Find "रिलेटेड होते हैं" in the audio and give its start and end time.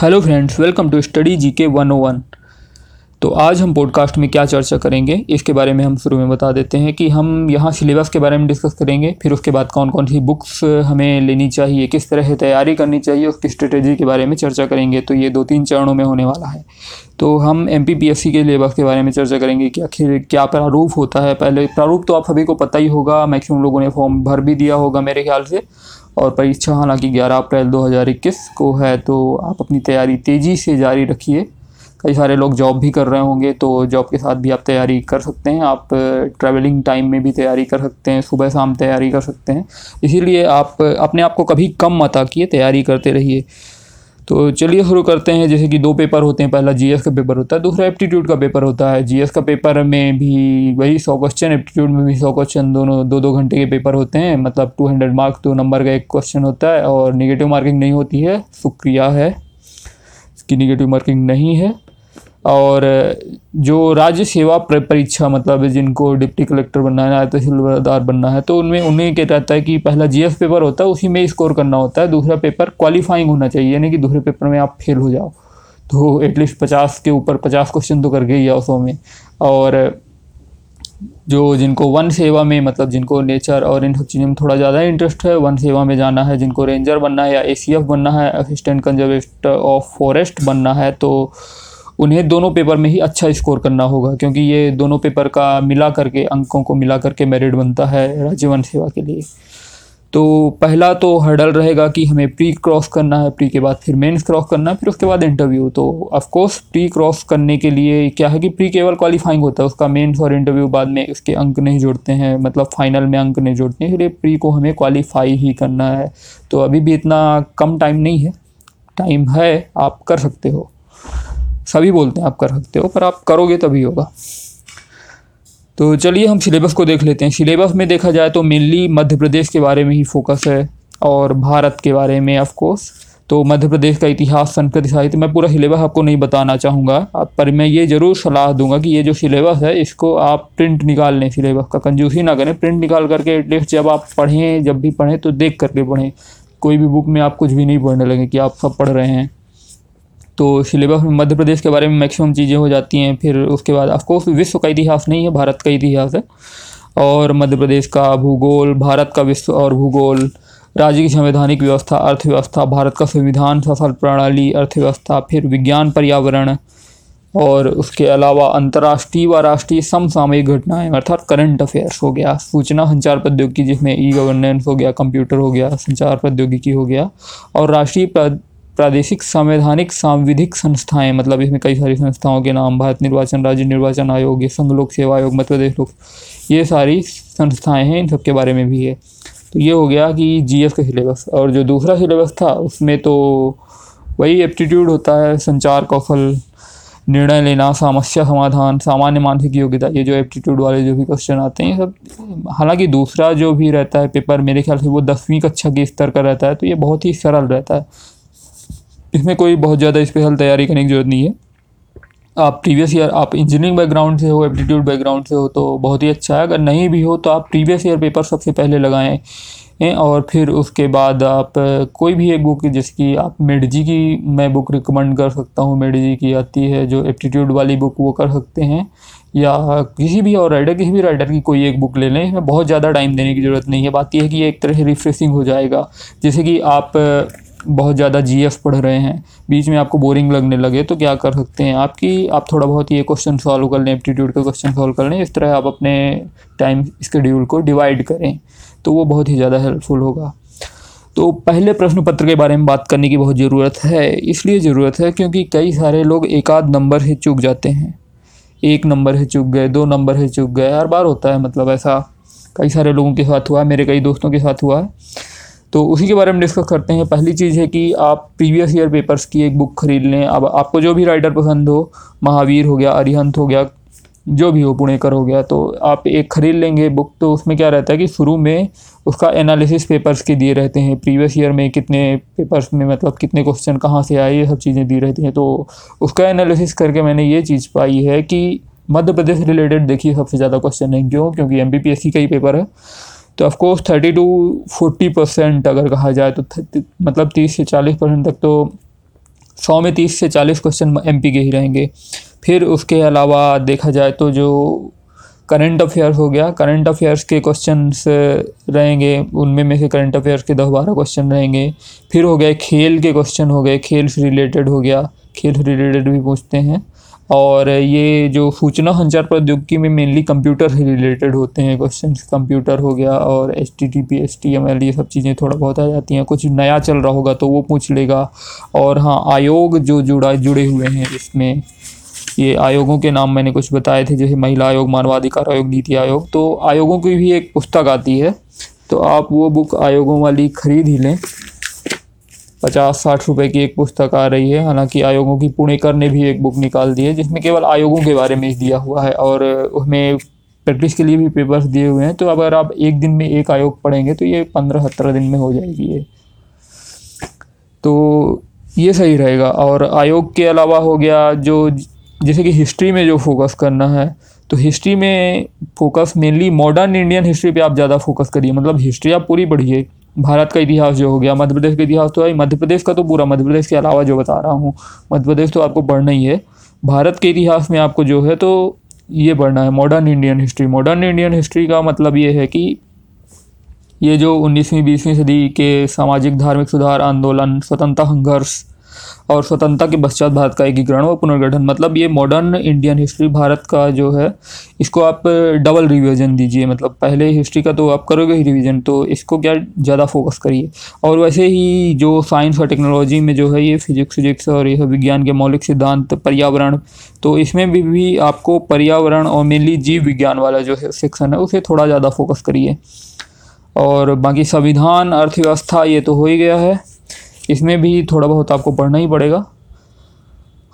320.84-321.76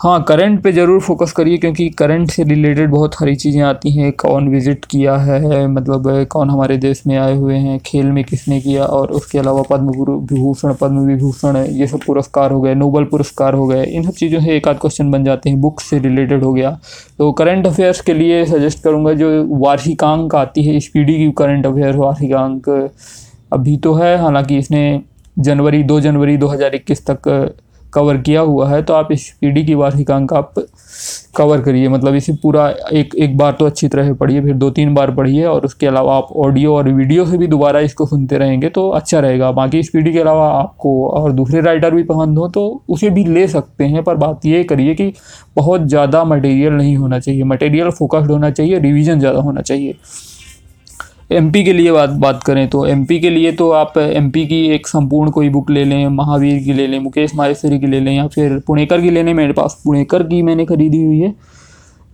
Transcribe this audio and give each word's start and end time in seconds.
हाँ 0.01 0.23
करंट 0.29 0.63
पे 0.63 0.71
ज़रूर 0.73 1.01
फोकस 1.01 1.33
करिए 1.33 1.59
क्योंकि 1.59 1.89
करंट 1.91 2.31
से 2.31 2.43
रिलेटेड 2.45 2.91
बहुत 2.91 3.15
सारी 3.15 3.35
चीज़ें 3.37 3.61
आती 3.63 3.91
हैं। 3.91 4.11
कौन 4.15 4.49
विज़िट 4.49 4.85
किया 4.85 5.17
है 5.17 5.67
मतलब 5.69 6.27
कौन 6.31 6.51
हमारे 6.51 6.77
देश 6.79 7.03
में 7.07 7.17
आए 7.19 7.37
हुए 7.37 7.57
हैं, 7.57 7.79
खेल 7.81 8.07
में 8.07 8.23
किसने 8.25 8.61
किया 8.61 8.85
और 8.87 9.11
उसके 9.11 9.39
अलावा 9.39 9.63
पद्म 9.71 9.91
विभूषण 9.91 10.75
पद्म 10.81 11.07
विभूषण, 11.07 11.57
ये 11.57 11.87
सब 11.87 12.01
पुरस्कार 12.07 12.53
हो 12.53 12.61
गए 12.61 12.75
नोबल 12.75 13.05
पुरस्कार 13.05 13.55
हो 13.55 13.67
गए, 13.67 13.85
इन 13.85 14.03
सब 14.03 14.13
चीज़ों 14.13 14.41
से 14.41 14.57
एक 14.57 14.69
आध 14.69 14.79
क्वेश्चन 14.79 15.11
बन 15.11 15.25
जाते 15.25 15.51
हैं। 15.51 15.61
बुक 15.61 15.81
से 15.81 15.99
रिलेटेड 16.01 16.45
हो 16.45 16.53
गया। 16.53 16.79
तो 17.19 17.31
करंट 17.33 17.67
अफेयर्स 17.67 18.01
के 18.01 18.15
लिए 18.15 18.45
सजेस्ट 18.47 18.83
करूँगा 18.85 19.13
जो 19.15 19.31
वार्षिकांक 19.57 20.35
आती 20.35 20.65
है 20.65 20.79
स्पीडी 20.81 21.17
की 21.17 21.31
करंट 21.39 21.67
अफेयर 21.67 21.97
वार्षिकांक 21.97 22.69
अभी 23.53 23.77
तो 23.79 23.95
है, 23.95 24.17
हालाँकि 24.19 24.59
इसने 24.59 25.01
जनवरी, 25.37 25.83
दो 25.83 26.01
जनवरी 26.01 26.37
2021 26.39 27.07
तक 27.07 27.55
कवर 27.93 28.17
किया 28.19 28.41
हुआ 28.43 28.69
है 28.69 28.83
तो 28.83 28.93
आप 28.95 29.09
इस 29.13 29.29
पीढ़ी 29.41 29.65
की 29.65 29.75
वार्षिकांक 29.75 30.33
आप 30.33 30.55
कवर 31.37 31.61
करिए। 31.61 31.89
मतलब 31.89 32.15
इसे 32.15 32.33
पूरा 32.43 32.69
एक 32.93 33.15
एक 33.17 33.37
बार 33.39 33.53
तो 33.53 33.67
अच्छी 33.67 33.89
तरह 33.89 34.07
से 34.07 34.13
पढ़िए, 34.15 34.41
फिर 34.43 34.55
दो 34.55 34.71
तीन 34.71 34.95
बार 34.95 35.11
पढ़िए, 35.15 35.45
और 35.45 35.65
उसके 35.65 35.87
अलावा 35.87 36.17
आप 36.17 36.29
ऑडियो 36.37 36.75
और 36.77 36.89
वीडियो 36.91 37.27
से 37.27 37.39
भी 37.39 37.47
दोबारा 37.47 37.81
इसको 37.81 38.07
सुनते 38.07 38.39
रहेंगे 38.39 38.69
तो 38.71 38.89
अच्छा 38.91 39.21
रहेगा। 39.21 39.51
बाकी 39.53 39.79
इस 39.79 39.91
पीढ़ी 39.91 40.13
के 40.13 40.19
अलावा 40.21 40.49
आपको 40.51 41.09
और 41.11 41.33
दूसरे 41.33 41.61
राइटर 41.61 41.95
भी 41.95 42.03
पसंद 42.03 42.39
हो 42.39 42.49
तो 42.49 42.83
उसे 42.89 43.11
भी 43.11 43.25
ले 43.25 43.47
सकते 43.49 43.85
हैं, 43.85 44.03
पर 44.05 44.17
बात 44.17 44.47
ये 44.47 44.65
करिए 44.65 44.95
कि 44.95 45.13
बहुत 45.57 45.87
ज़्यादा 45.87 46.25
मटेरियल 46.27 46.73
नहीं 46.73 46.97
होना 46.97 47.19
चाहिए। 47.21 47.43
मटेरियल 47.45 47.91
फोकस्ड 47.93 48.31
होना 48.31 48.51
चाहिए 48.51 48.79
रिविज़न 48.81 49.19
ज़्यादा 49.19 49.41
होना 49.41 49.61
चाहिए। 49.63 49.97
एमपी 51.35 51.63
के 51.65 51.73
लिए 51.73 51.93
बात 51.93 52.11
बात 52.11 52.43
करें 52.43 52.69
तो 52.69 52.85
एमपी 52.87 53.19
के 53.21 53.31
लिए 53.31 53.53
तो 53.53 53.71
आप 53.71 53.97
एमपी 53.99 54.47
की 54.47 54.61
एक 54.71 54.87
संपूर्ण 54.87 55.31
कोई 55.31 55.49
बुक 55.49 55.71
ले 55.71 55.85
लें, 55.85 56.07
महावीर 56.09 56.63
की 56.65 56.73
ले 56.73 56.87
लें, 56.87 56.99
मुकेश 57.01 57.35
माहेश्वरी 57.35 57.79
की 57.81 57.87
ले 57.87 58.01
लें 58.01 58.13
या 58.13 58.27
फिर 58.27 58.59
पुणेकर 58.67 59.01
की 59.01 59.11
ले 59.11 59.23
लें, 59.23 59.33
मेरे 59.35 59.53
पास 59.53 59.81
पुणेकर 59.85 60.23
की 60.23 60.41
मैंने 60.43 60.65
ख़रीदी 60.67 61.03
हुई 61.05 61.19
है। 61.21 61.35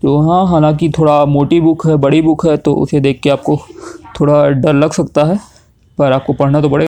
तो 0.02 0.18
हाँ 0.20 0.46
हालाँकि 0.46 0.88
थोड़ा 0.90 1.24
मोटी 1.26 1.60
बुक 1.60 1.86
है, 1.86 1.96
बड़ी 1.96 2.22
बुक 2.22 2.46
है 2.46 2.56
तो 2.56 2.74
उसे 2.74 3.00
देख 3.00 3.20
के 3.22 3.30
आपको 3.30 3.56
थोड़ा 4.20 4.48
डर 4.50 4.74
लग 4.74 4.92
सकता 4.92 5.24
है, 5.24 5.38
पर 5.98 6.12
आपको 6.12 6.32
पढ़ना 6.32 6.60
तो 6.60 6.68
पड़ेगा। 6.68 6.78